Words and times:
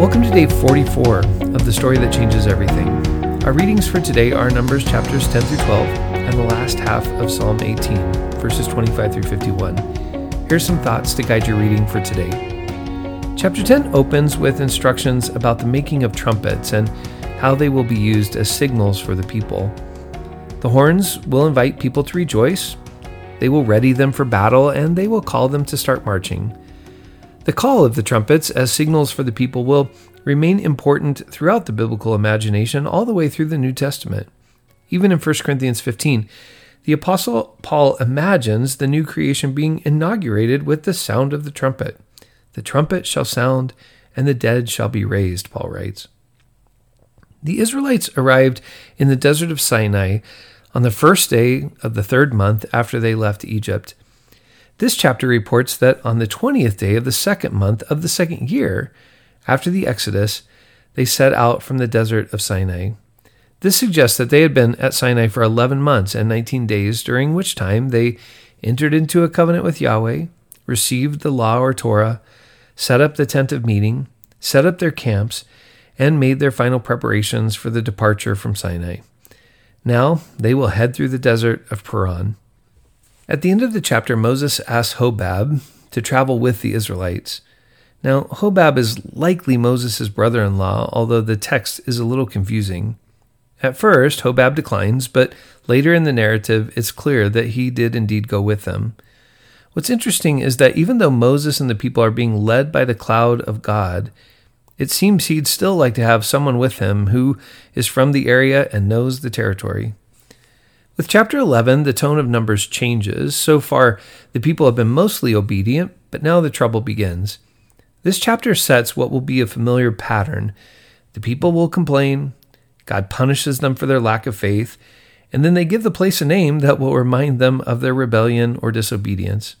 Welcome 0.00 0.22
to 0.22 0.30
day 0.30 0.46
44 0.46 1.18
of 1.18 1.66
the 1.66 1.70
story 1.70 1.98
that 1.98 2.10
changes 2.10 2.46
everything. 2.46 2.88
Our 3.44 3.52
readings 3.52 3.86
for 3.86 4.00
today 4.00 4.32
are 4.32 4.48
Numbers 4.48 4.82
chapters 4.82 5.28
10 5.28 5.42
through 5.42 5.56
12 5.58 5.88
and 6.14 6.38
the 6.38 6.44
last 6.44 6.78
half 6.78 7.06
of 7.06 7.30
Psalm 7.30 7.60
18, 7.60 7.96
verses 8.40 8.66
25 8.66 9.12
through 9.12 9.24
51. 9.24 9.76
Here's 10.48 10.64
some 10.64 10.78
thoughts 10.78 11.12
to 11.12 11.22
guide 11.22 11.46
your 11.46 11.58
reading 11.58 11.86
for 11.86 12.00
today. 12.00 12.30
Chapter 13.36 13.62
10 13.62 13.94
opens 13.94 14.38
with 14.38 14.62
instructions 14.62 15.28
about 15.28 15.58
the 15.58 15.66
making 15.66 16.02
of 16.02 16.16
trumpets 16.16 16.72
and 16.72 16.88
how 17.38 17.54
they 17.54 17.68
will 17.68 17.84
be 17.84 17.98
used 17.98 18.36
as 18.36 18.50
signals 18.50 18.98
for 18.98 19.14
the 19.14 19.26
people. 19.26 19.70
The 20.60 20.70
horns 20.70 21.18
will 21.26 21.46
invite 21.46 21.78
people 21.78 22.04
to 22.04 22.16
rejoice, 22.16 22.74
they 23.38 23.50
will 23.50 23.66
ready 23.66 23.92
them 23.92 24.12
for 24.12 24.24
battle, 24.24 24.70
and 24.70 24.96
they 24.96 25.08
will 25.08 25.20
call 25.20 25.50
them 25.50 25.66
to 25.66 25.76
start 25.76 26.06
marching. 26.06 26.56
The 27.44 27.52
call 27.54 27.84
of 27.84 27.94
the 27.94 28.02
trumpets 28.02 28.50
as 28.50 28.70
signals 28.70 29.10
for 29.10 29.22
the 29.22 29.32
people 29.32 29.64
will 29.64 29.90
remain 30.24 30.60
important 30.60 31.22
throughout 31.30 31.66
the 31.66 31.72
biblical 31.72 32.14
imagination 32.14 32.86
all 32.86 33.06
the 33.06 33.14
way 33.14 33.28
through 33.28 33.46
the 33.46 33.58
New 33.58 33.72
Testament. 33.72 34.28
Even 34.90 35.10
in 35.10 35.18
1 35.18 35.34
Corinthians 35.42 35.80
15, 35.80 36.28
the 36.84 36.92
Apostle 36.92 37.56
Paul 37.62 37.96
imagines 37.96 38.76
the 38.76 38.86
new 38.86 39.04
creation 39.04 39.52
being 39.54 39.80
inaugurated 39.84 40.64
with 40.64 40.82
the 40.82 40.94
sound 40.94 41.32
of 41.32 41.44
the 41.44 41.50
trumpet. 41.50 41.98
The 42.52 42.62
trumpet 42.62 43.06
shall 43.06 43.24
sound, 43.24 43.72
and 44.16 44.26
the 44.26 44.34
dead 44.34 44.68
shall 44.68 44.88
be 44.88 45.04
raised, 45.04 45.50
Paul 45.50 45.70
writes. 45.70 46.08
The 47.42 47.60
Israelites 47.60 48.10
arrived 48.16 48.60
in 48.98 49.08
the 49.08 49.16
desert 49.16 49.50
of 49.50 49.60
Sinai 49.60 50.18
on 50.74 50.82
the 50.82 50.90
first 50.90 51.30
day 51.30 51.70
of 51.82 51.94
the 51.94 52.02
third 52.02 52.34
month 52.34 52.66
after 52.72 53.00
they 53.00 53.14
left 53.14 53.44
Egypt. 53.44 53.94
This 54.80 54.96
chapter 54.96 55.28
reports 55.28 55.76
that 55.76 56.00
on 56.06 56.20
the 56.20 56.26
20th 56.26 56.78
day 56.78 56.96
of 56.96 57.04
the 57.04 57.12
second 57.12 57.52
month 57.52 57.82
of 57.90 58.00
the 58.00 58.08
second 58.08 58.50
year 58.50 58.90
after 59.46 59.68
the 59.68 59.86
Exodus, 59.86 60.42
they 60.94 61.04
set 61.04 61.34
out 61.34 61.62
from 61.62 61.76
the 61.76 61.86
desert 61.86 62.32
of 62.32 62.40
Sinai. 62.40 62.92
This 63.60 63.76
suggests 63.76 64.16
that 64.16 64.30
they 64.30 64.40
had 64.40 64.54
been 64.54 64.74
at 64.76 64.94
Sinai 64.94 65.28
for 65.28 65.42
11 65.42 65.82
months 65.82 66.14
and 66.14 66.30
19 66.30 66.66
days, 66.66 67.02
during 67.02 67.34
which 67.34 67.54
time 67.54 67.90
they 67.90 68.16
entered 68.62 68.94
into 68.94 69.22
a 69.22 69.28
covenant 69.28 69.64
with 69.64 69.82
Yahweh, 69.82 70.28
received 70.64 71.20
the 71.20 71.30
law 71.30 71.58
or 71.58 71.74
Torah, 71.74 72.22
set 72.74 73.02
up 73.02 73.16
the 73.16 73.26
tent 73.26 73.52
of 73.52 73.66
meeting, 73.66 74.08
set 74.40 74.64
up 74.64 74.78
their 74.78 74.90
camps, 74.90 75.44
and 75.98 76.18
made 76.18 76.40
their 76.40 76.50
final 76.50 76.80
preparations 76.80 77.54
for 77.54 77.68
the 77.68 77.82
departure 77.82 78.34
from 78.34 78.54
Sinai. 78.54 79.00
Now 79.84 80.22
they 80.38 80.54
will 80.54 80.68
head 80.68 80.96
through 80.96 81.08
the 81.08 81.18
desert 81.18 81.70
of 81.70 81.84
Paran. 81.84 82.36
At 83.30 83.42
the 83.42 83.52
end 83.52 83.62
of 83.62 83.72
the 83.72 83.80
chapter, 83.80 84.16
Moses 84.16 84.58
asks 84.66 84.94
Hobab 84.94 85.60
to 85.92 86.02
travel 86.02 86.40
with 86.40 86.62
the 86.62 86.74
Israelites. 86.74 87.42
Now, 88.02 88.22
Hobab 88.22 88.76
is 88.76 89.06
likely 89.14 89.56
Moses' 89.56 90.08
brother 90.08 90.42
in 90.42 90.58
law, 90.58 90.90
although 90.92 91.20
the 91.20 91.36
text 91.36 91.80
is 91.86 92.00
a 92.00 92.04
little 92.04 92.26
confusing. 92.26 92.98
At 93.62 93.76
first, 93.76 94.22
Hobab 94.22 94.56
declines, 94.56 95.06
but 95.06 95.32
later 95.68 95.94
in 95.94 96.02
the 96.02 96.12
narrative, 96.12 96.72
it's 96.76 96.90
clear 96.90 97.28
that 97.28 97.50
he 97.50 97.70
did 97.70 97.94
indeed 97.94 98.26
go 98.26 98.42
with 98.42 98.64
them. 98.64 98.96
What's 99.74 99.90
interesting 99.90 100.40
is 100.40 100.56
that 100.56 100.76
even 100.76 100.98
though 100.98 101.10
Moses 101.10 101.60
and 101.60 101.70
the 101.70 101.76
people 101.76 102.02
are 102.02 102.10
being 102.10 102.44
led 102.44 102.72
by 102.72 102.84
the 102.84 102.96
cloud 102.96 103.42
of 103.42 103.62
God, 103.62 104.10
it 104.76 104.90
seems 104.90 105.26
he'd 105.26 105.46
still 105.46 105.76
like 105.76 105.94
to 105.94 106.02
have 106.02 106.26
someone 106.26 106.58
with 106.58 106.80
him 106.80 107.08
who 107.08 107.38
is 107.76 107.86
from 107.86 108.10
the 108.10 108.26
area 108.26 108.68
and 108.72 108.88
knows 108.88 109.20
the 109.20 109.30
territory. 109.30 109.94
With 111.00 111.08
chapter 111.08 111.38
11, 111.38 111.84
the 111.84 111.94
tone 111.94 112.18
of 112.18 112.28
Numbers 112.28 112.66
changes. 112.66 113.34
So 113.34 113.58
far, 113.58 113.98
the 114.34 114.38
people 114.38 114.66
have 114.66 114.74
been 114.74 114.90
mostly 114.90 115.34
obedient, 115.34 115.92
but 116.10 116.22
now 116.22 116.42
the 116.42 116.50
trouble 116.50 116.82
begins. 116.82 117.38
This 118.02 118.18
chapter 118.18 118.54
sets 118.54 118.98
what 118.98 119.10
will 119.10 119.22
be 119.22 119.40
a 119.40 119.46
familiar 119.46 119.92
pattern. 119.92 120.52
The 121.14 121.20
people 121.20 121.52
will 121.52 121.70
complain, 121.70 122.34
God 122.84 123.08
punishes 123.08 123.60
them 123.60 123.74
for 123.74 123.86
their 123.86 123.98
lack 123.98 124.26
of 124.26 124.36
faith, 124.36 124.76
and 125.32 125.42
then 125.42 125.54
they 125.54 125.64
give 125.64 125.84
the 125.84 125.90
place 125.90 126.20
a 126.20 126.26
name 126.26 126.58
that 126.58 126.78
will 126.78 126.94
remind 126.94 127.38
them 127.38 127.62
of 127.62 127.80
their 127.80 127.94
rebellion 127.94 128.58
or 128.60 128.70
disobedience. 128.70 129.56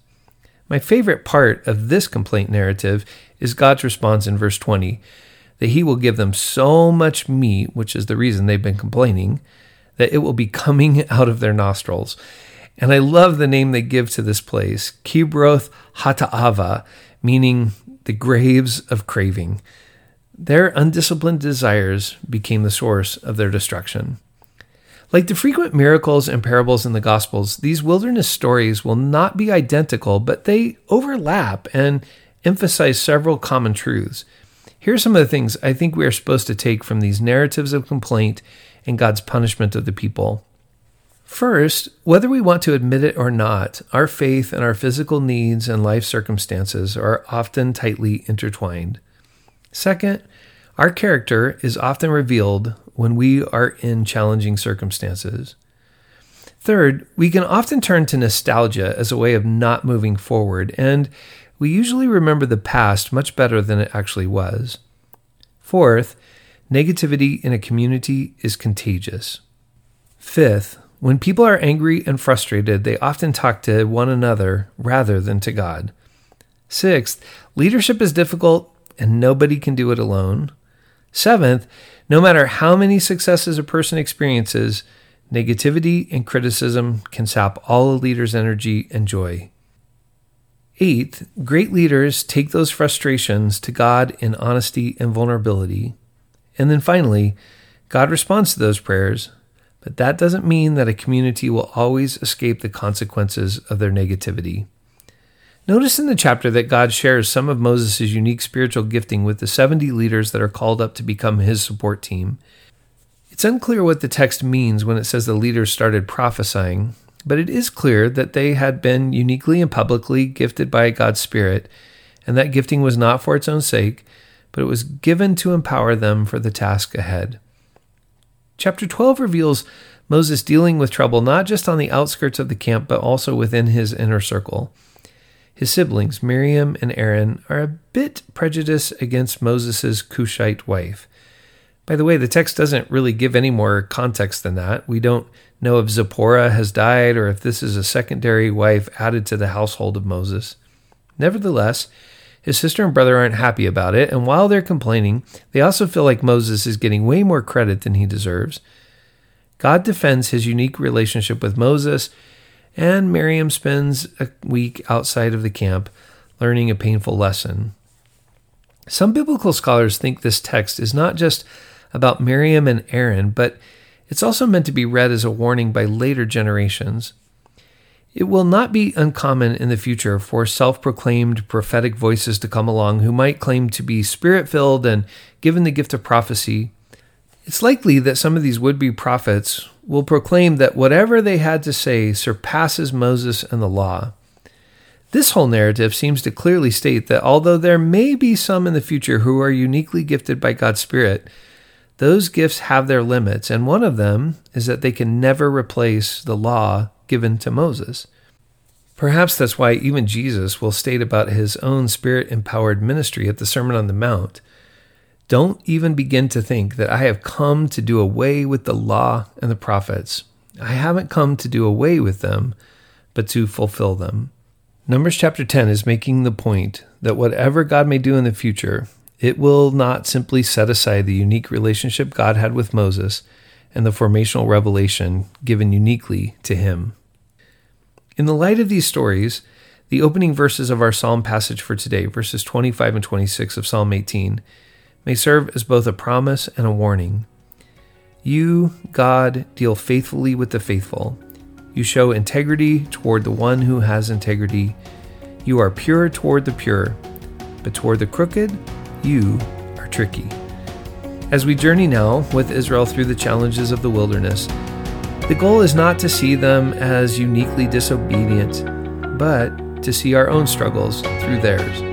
My 0.68 0.78
favorite 0.78 1.24
part 1.24 1.66
of 1.66 1.88
this 1.88 2.06
complaint 2.06 2.50
narrative 2.50 3.06
is 3.38 3.54
God's 3.54 3.82
response 3.82 4.26
in 4.26 4.36
verse 4.36 4.58
20 4.58 5.00
that 5.56 5.68
He 5.68 5.82
will 5.82 5.96
give 5.96 6.18
them 6.18 6.34
so 6.34 6.92
much 6.92 7.30
meat, 7.30 7.74
which 7.74 7.96
is 7.96 8.04
the 8.04 8.18
reason 8.18 8.44
they've 8.44 8.60
been 8.60 8.76
complaining, 8.76 9.40
that 10.00 10.14
it 10.14 10.18
will 10.18 10.32
be 10.32 10.46
coming 10.46 11.06
out 11.10 11.28
of 11.28 11.40
their 11.40 11.52
nostrils. 11.52 12.16
And 12.78 12.92
I 12.92 12.98
love 12.98 13.36
the 13.36 13.46
name 13.46 13.72
they 13.72 13.82
give 13.82 14.08
to 14.10 14.22
this 14.22 14.40
place, 14.40 14.92
Kibroth 15.04 15.68
Hattaava, 15.96 16.84
meaning 17.22 17.72
the 18.04 18.14
graves 18.14 18.80
of 18.86 19.06
craving. 19.06 19.60
Their 20.36 20.68
undisciplined 20.68 21.40
desires 21.40 22.16
became 22.28 22.62
the 22.62 22.70
source 22.70 23.18
of 23.18 23.36
their 23.36 23.50
destruction. 23.50 24.16
Like 25.12 25.26
the 25.26 25.34
frequent 25.34 25.74
miracles 25.74 26.28
and 26.28 26.42
parables 26.42 26.86
in 26.86 26.94
the 26.94 27.00
Gospels, 27.00 27.58
these 27.58 27.82
wilderness 27.82 28.28
stories 28.28 28.82
will 28.82 28.96
not 28.96 29.36
be 29.36 29.52
identical, 29.52 30.18
but 30.18 30.44
they 30.44 30.78
overlap 30.88 31.68
and 31.74 32.06
emphasize 32.42 32.98
several 32.98 33.36
common 33.36 33.74
truths. 33.74 34.24
Here 34.80 34.94
are 34.94 34.98
some 34.98 35.14
of 35.14 35.20
the 35.20 35.28
things 35.28 35.58
I 35.62 35.74
think 35.74 35.94
we 35.94 36.06
are 36.06 36.10
supposed 36.10 36.46
to 36.46 36.54
take 36.54 36.82
from 36.82 37.00
these 37.00 37.20
narratives 37.20 37.74
of 37.74 37.86
complaint 37.86 38.40
and 38.86 38.98
God's 38.98 39.20
punishment 39.20 39.76
of 39.76 39.84
the 39.84 39.92
people. 39.92 40.46
First, 41.22 41.90
whether 42.02 42.30
we 42.30 42.40
want 42.40 42.62
to 42.62 42.72
admit 42.72 43.04
it 43.04 43.16
or 43.18 43.30
not, 43.30 43.82
our 43.92 44.08
faith 44.08 44.54
and 44.54 44.64
our 44.64 44.72
physical 44.72 45.20
needs 45.20 45.68
and 45.68 45.84
life 45.84 46.04
circumstances 46.04 46.96
are 46.96 47.26
often 47.28 47.74
tightly 47.74 48.24
intertwined. 48.26 49.00
Second, 49.70 50.22
our 50.78 50.90
character 50.90 51.58
is 51.62 51.76
often 51.76 52.10
revealed 52.10 52.74
when 52.94 53.14
we 53.16 53.44
are 53.44 53.76
in 53.80 54.06
challenging 54.06 54.56
circumstances. 54.56 55.56
Third, 56.58 57.06
we 57.16 57.30
can 57.30 57.44
often 57.44 57.82
turn 57.82 58.06
to 58.06 58.16
nostalgia 58.16 58.94
as 58.98 59.12
a 59.12 59.16
way 59.16 59.34
of 59.34 59.44
not 59.44 59.84
moving 59.84 60.16
forward, 60.16 60.74
and 60.76 61.10
we 61.60 61.70
usually 61.70 62.08
remember 62.08 62.46
the 62.46 62.56
past 62.56 63.12
much 63.12 63.36
better 63.36 63.62
than 63.62 63.78
it 63.78 63.94
actually 63.94 64.26
was. 64.26 64.78
Fourth, 65.60 66.16
Negativity 66.70 67.42
in 67.44 67.52
a 67.52 67.58
community 67.58 68.34
is 68.42 68.54
contagious. 68.54 69.40
Fifth, 70.18 70.78
when 71.00 71.18
people 71.18 71.44
are 71.44 71.58
angry 71.58 72.04
and 72.06 72.20
frustrated, 72.20 72.84
they 72.84 72.96
often 72.98 73.32
talk 73.32 73.60
to 73.62 73.84
one 73.84 74.08
another 74.08 74.70
rather 74.78 75.20
than 75.20 75.40
to 75.40 75.50
God. 75.50 75.92
Sixth, 76.68 77.24
leadership 77.56 78.00
is 78.00 78.12
difficult 78.12 78.72
and 79.00 79.18
nobody 79.18 79.58
can 79.58 79.74
do 79.74 79.90
it 79.90 79.98
alone. 79.98 80.52
Seventh, 81.10 81.66
no 82.08 82.20
matter 82.20 82.46
how 82.46 82.76
many 82.76 83.00
successes 83.00 83.58
a 83.58 83.64
person 83.64 83.98
experiences, 83.98 84.84
negativity 85.32 86.06
and 86.12 86.24
criticism 86.24 87.00
can 87.10 87.26
sap 87.26 87.58
all 87.68 87.94
a 87.94 87.96
leader's 87.96 88.34
energy 88.34 88.86
and 88.92 89.08
joy. 89.08 89.50
Eighth, 90.82 91.28
great 91.44 91.74
leaders 91.74 92.24
take 92.24 92.50
those 92.50 92.70
frustrations 92.70 93.60
to 93.60 93.70
God 93.70 94.16
in 94.20 94.34
honesty 94.36 94.96
and 94.98 95.12
vulnerability. 95.12 95.94
And 96.56 96.70
then 96.70 96.80
finally, 96.80 97.36
God 97.90 98.10
responds 98.10 98.54
to 98.54 98.60
those 98.60 98.80
prayers, 98.80 99.30
but 99.82 99.98
that 99.98 100.16
doesn't 100.16 100.46
mean 100.46 100.74
that 100.74 100.88
a 100.88 100.94
community 100.94 101.50
will 101.50 101.70
always 101.74 102.16
escape 102.22 102.62
the 102.62 102.70
consequences 102.70 103.58
of 103.68 103.78
their 103.78 103.90
negativity. 103.90 104.66
Notice 105.68 105.98
in 105.98 106.06
the 106.06 106.16
chapter 106.16 106.50
that 106.50 106.68
God 106.68 106.94
shares 106.94 107.28
some 107.28 107.50
of 107.50 107.60
Moses' 107.60 108.00
unique 108.00 108.40
spiritual 108.40 108.84
gifting 108.84 109.22
with 109.22 109.38
the 109.38 109.46
70 109.46 109.92
leaders 109.92 110.32
that 110.32 110.40
are 110.40 110.48
called 110.48 110.80
up 110.80 110.94
to 110.94 111.02
become 111.02 111.40
his 111.40 111.62
support 111.62 112.00
team. 112.00 112.38
It's 113.30 113.44
unclear 113.44 113.84
what 113.84 114.00
the 114.00 114.08
text 114.08 114.42
means 114.42 114.84
when 114.84 114.96
it 114.96 115.04
says 115.04 115.26
the 115.26 115.34
leaders 115.34 115.70
started 115.70 116.08
prophesying, 116.08 116.94
but 117.24 117.38
it 117.38 117.50
is 117.50 117.70
clear 117.70 118.08
that 118.10 118.32
they 118.32 118.54
had 118.54 118.80
been 118.80 119.12
uniquely 119.12 119.60
and 119.60 119.70
publicly 119.70 120.26
gifted 120.26 120.70
by 120.70 120.90
God's 120.90 121.20
Spirit, 121.20 121.68
and 122.26 122.36
that 122.36 122.52
gifting 122.52 122.82
was 122.82 122.96
not 122.96 123.22
for 123.22 123.36
its 123.36 123.48
own 123.48 123.60
sake, 123.60 124.04
but 124.52 124.62
it 124.62 124.66
was 124.66 124.84
given 124.84 125.34
to 125.36 125.52
empower 125.52 125.94
them 125.94 126.24
for 126.24 126.38
the 126.38 126.50
task 126.50 126.94
ahead. 126.94 127.40
Chapter 128.56 128.86
12 128.86 129.20
reveals 129.20 129.64
Moses 130.08 130.42
dealing 130.42 130.76
with 130.76 130.90
trouble 130.90 131.22
not 131.22 131.46
just 131.46 131.68
on 131.68 131.78
the 131.78 131.90
outskirts 131.90 132.38
of 132.38 132.48
the 132.48 132.54
camp, 132.54 132.88
but 132.88 133.00
also 133.00 133.34
within 133.34 133.68
his 133.68 133.92
inner 133.92 134.20
circle. 134.20 134.72
His 135.54 135.70
siblings, 135.70 136.22
Miriam 136.22 136.76
and 136.80 136.92
Aaron, 136.96 137.44
are 137.48 137.60
a 137.60 137.66
bit 137.66 138.22
prejudiced 138.34 138.92
against 139.00 139.42
Moses' 139.42 140.02
Cushite 140.02 140.66
wife. 140.66 141.06
By 141.90 141.96
the 141.96 142.04
way, 142.04 142.16
the 142.16 142.28
text 142.28 142.56
doesn't 142.56 142.88
really 142.88 143.12
give 143.12 143.34
any 143.34 143.50
more 143.50 143.82
context 143.82 144.44
than 144.44 144.54
that. 144.54 144.86
We 144.86 145.00
don't 145.00 145.26
know 145.60 145.80
if 145.80 145.90
Zipporah 145.90 146.50
has 146.50 146.70
died 146.70 147.16
or 147.16 147.26
if 147.26 147.40
this 147.40 147.64
is 147.64 147.76
a 147.76 147.82
secondary 147.82 148.48
wife 148.48 148.88
added 149.00 149.26
to 149.26 149.36
the 149.36 149.48
household 149.48 149.96
of 149.96 150.06
Moses. 150.06 150.54
Nevertheless, 151.18 151.88
his 152.40 152.56
sister 152.56 152.84
and 152.84 152.94
brother 152.94 153.16
aren't 153.16 153.34
happy 153.34 153.66
about 153.66 153.96
it, 153.96 154.12
and 154.12 154.24
while 154.24 154.46
they're 154.46 154.62
complaining, 154.62 155.24
they 155.50 155.60
also 155.60 155.88
feel 155.88 156.04
like 156.04 156.22
Moses 156.22 156.64
is 156.64 156.76
getting 156.76 157.06
way 157.06 157.24
more 157.24 157.42
credit 157.42 157.80
than 157.80 157.94
he 157.94 158.06
deserves. 158.06 158.60
God 159.58 159.82
defends 159.82 160.28
his 160.28 160.46
unique 160.46 160.78
relationship 160.78 161.42
with 161.42 161.56
Moses, 161.56 162.10
and 162.76 163.12
Miriam 163.12 163.50
spends 163.50 164.06
a 164.20 164.28
week 164.44 164.80
outside 164.88 165.34
of 165.34 165.42
the 165.42 165.50
camp 165.50 165.90
learning 166.38 166.70
a 166.70 166.76
painful 166.76 167.16
lesson. 167.16 167.74
Some 168.86 169.12
biblical 169.12 169.52
scholars 169.52 169.98
think 169.98 170.20
this 170.20 170.40
text 170.40 170.78
is 170.78 170.94
not 170.94 171.16
just 171.16 171.44
about 171.92 172.20
Miriam 172.20 172.68
and 172.68 172.84
Aaron, 172.90 173.30
but 173.30 173.58
it's 174.08 174.22
also 174.22 174.46
meant 174.46 174.66
to 174.66 174.72
be 174.72 174.84
read 174.84 175.10
as 175.10 175.24
a 175.24 175.30
warning 175.30 175.72
by 175.72 175.84
later 175.84 176.24
generations. 176.24 177.12
It 178.12 178.24
will 178.24 178.44
not 178.44 178.72
be 178.72 178.92
uncommon 178.96 179.54
in 179.54 179.68
the 179.68 179.76
future 179.76 180.18
for 180.18 180.44
self 180.44 180.82
proclaimed 180.82 181.46
prophetic 181.46 181.94
voices 181.94 182.38
to 182.40 182.48
come 182.48 182.66
along 182.66 183.00
who 183.00 183.12
might 183.12 183.38
claim 183.38 183.70
to 183.70 183.82
be 183.82 184.02
spirit 184.02 184.48
filled 184.48 184.84
and 184.84 185.04
given 185.40 185.62
the 185.62 185.70
gift 185.70 185.94
of 185.94 186.02
prophecy. 186.02 186.72
It's 187.44 187.62
likely 187.62 188.00
that 188.00 188.18
some 188.18 188.36
of 188.36 188.42
these 188.42 188.58
would 188.58 188.78
be 188.78 188.90
prophets 188.90 189.68
will 189.86 190.02
proclaim 190.02 190.56
that 190.56 190.76
whatever 190.76 191.22
they 191.22 191.38
had 191.38 191.62
to 191.62 191.72
say 191.72 192.12
surpasses 192.12 192.92
Moses 192.92 193.44
and 193.44 193.62
the 193.62 193.68
law. 193.68 194.12
This 195.12 195.32
whole 195.32 195.48
narrative 195.48 195.94
seems 195.94 196.22
to 196.22 196.30
clearly 196.30 196.70
state 196.70 197.08
that 197.08 197.22
although 197.22 197.56
there 197.56 197.78
may 197.78 198.14
be 198.14 198.36
some 198.36 198.66
in 198.66 198.74
the 198.74 198.80
future 198.80 199.20
who 199.20 199.40
are 199.40 199.50
uniquely 199.50 200.04
gifted 200.04 200.40
by 200.40 200.52
God's 200.52 200.80
Spirit, 200.80 201.28
those 202.00 202.30
gifts 202.30 202.60
have 202.60 202.88
their 202.88 203.02
limits, 203.02 203.50
and 203.50 203.66
one 203.66 203.84
of 203.84 203.98
them 203.98 204.38
is 204.54 204.64
that 204.64 204.80
they 204.80 204.90
can 204.90 205.20
never 205.20 205.50
replace 205.50 206.24
the 206.24 206.36
law 206.36 206.88
given 207.08 207.36
to 207.36 207.50
Moses. 207.50 208.06
Perhaps 208.96 209.36
that's 209.36 209.58
why 209.58 209.74
even 209.74 210.06
Jesus 210.06 210.62
will 210.62 210.72
state 210.72 211.02
about 211.02 211.28
his 211.28 211.58
own 211.58 211.88
spirit 211.88 212.32
empowered 212.32 212.80
ministry 212.80 213.28
at 213.28 213.36
the 213.36 213.44
Sermon 213.44 213.76
on 213.76 213.86
the 213.86 213.92
Mount. 213.92 214.40
Don't 215.28 215.60
even 215.66 215.94
begin 215.94 216.30
to 216.30 216.40
think 216.40 216.76
that 216.76 216.88
I 216.88 216.96
have 217.04 217.22
come 217.22 217.68
to 217.68 217.82
do 217.82 218.00
away 218.00 218.46
with 218.46 218.64
the 218.64 218.72
law 218.72 219.26
and 219.42 219.50
the 219.50 219.54
prophets. 219.54 220.24
I 220.58 220.72
haven't 220.72 221.10
come 221.10 221.36
to 221.36 221.48
do 221.48 221.66
away 221.66 222.00
with 222.00 222.22
them, 222.22 222.54
but 223.12 223.28
to 223.28 223.46
fulfill 223.46 223.94
them. 223.94 224.30
Numbers 224.88 225.18
chapter 225.18 225.44
10 225.44 225.68
is 225.68 225.84
making 225.84 226.22
the 226.22 226.32
point 226.32 226.82
that 227.02 227.18
whatever 227.18 227.62
God 227.62 227.86
may 227.86 227.98
do 227.98 228.16
in 228.16 228.24
the 228.24 228.32
future, 228.32 228.88
it 229.20 229.38
will 229.38 229.70
not 229.70 230.06
simply 230.06 230.42
set 230.42 230.68
aside 230.68 231.06
the 231.06 231.14
unique 231.14 231.50
relationship 231.50 232.10
God 232.10 232.36
had 232.36 232.54
with 232.54 232.74
Moses 232.74 233.22
and 233.74 233.86
the 233.86 233.90
formational 233.90 234.48
revelation 234.48 235.26
given 235.44 235.72
uniquely 235.72 236.36
to 236.42 236.56
him. 236.56 236.94
In 238.16 238.26
the 238.26 238.34
light 238.34 238.58
of 238.58 238.68
these 238.68 238.86
stories, 238.86 239.42
the 239.90 240.02
opening 240.02 240.34
verses 240.34 240.70
of 240.70 240.82
our 240.82 240.92
psalm 240.92 241.22
passage 241.22 241.62
for 241.62 241.76
today, 241.76 242.06
verses 242.06 242.42
25 242.42 242.96
and 242.96 243.04
26 243.04 243.56
of 243.56 243.66
Psalm 243.66 243.92
18, 243.92 244.40
may 245.04 245.14
serve 245.14 245.50
as 245.54 245.64
both 245.64 245.86
a 245.86 245.92
promise 245.92 246.48
and 246.56 246.66
a 246.66 246.72
warning. 246.72 247.26
You, 248.22 248.72
God, 248.90 249.46
deal 249.54 249.74
faithfully 249.74 250.34
with 250.34 250.50
the 250.50 250.60
faithful 250.60 251.18
you 251.72 251.84
show 251.84 252.10
integrity 252.10 252.80
toward 252.86 253.24
the 253.24 253.30
one 253.30 253.62
who 253.62 253.80
has 253.80 254.10
integrity. 254.10 254.74
You 255.44 255.60
are 255.60 255.70
pure 255.70 256.08
toward 256.08 256.44
the 256.44 256.52
pure, 256.52 256.96
but 257.62 257.74
toward 257.74 258.00
the 258.00 258.06
crooked, 258.06 258.56
you 259.04 259.38
are 259.78 259.88
tricky. 259.88 260.28
As 261.30 261.46
we 261.46 261.54
journey 261.54 261.86
now 261.86 262.18
with 262.32 262.50
Israel 262.50 262.84
through 262.84 263.04
the 263.04 263.14
challenges 263.14 263.70
of 263.70 263.82
the 263.82 263.90
wilderness, 263.90 264.46
the 265.28 265.36
goal 265.38 265.60
is 265.60 265.74
not 265.74 265.98
to 266.00 266.08
see 266.08 266.34
them 266.34 266.72
as 266.72 267.18
uniquely 267.18 267.66
disobedient, 267.66 268.64
but 269.18 269.82
to 269.82 269.92
see 269.92 270.14
our 270.14 270.28
own 270.28 270.46
struggles 270.46 271.02
through 271.02 271.40
theirs. 271.40 271.84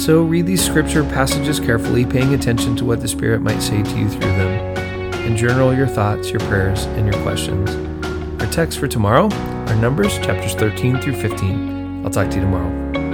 So 0.00 0.22
read 0.24 0.46
these 0.46 0.64
scripture 0.64 1.04
passages 1.04 1.60
carefully, 1.60 2.04
paying 2.04 2.34
attention 2.34 2.76
to 2.76 2.84
what 2.84 3.00
the 3.00 3.08
Spirit 3.08 3.40
might 3.40 3.60
say 3.60 3.82
to 3.82 3.98
you 3.98 4.08
through 4.08 4.20
them, 4.20 4.76
and 5.14 5.36
journal 5.36 5.72
your 5.72 5.86
thoughts, 5.86 6.30
your 6.30 6.40
prayers, 6.40 6.84
and 6.84 7.06
your 7.06 7.22
questions. 7.22 7.70
Our 8.42 8.50
text 8.50 8.78
for 8.78 8.88
tomorrow 8.88 9.28
are 9.30 9.76
Numbers 9.76 10.18
chapters 10.18 10.54
13 10.54 11.00
through 11.00 11.20
15. 11.20 12.04
I'll 12.04 12.10
talk 12.10 12.28
to 12.30 12.36
you 12.36 12.42
tomorrow. 12.42 13.05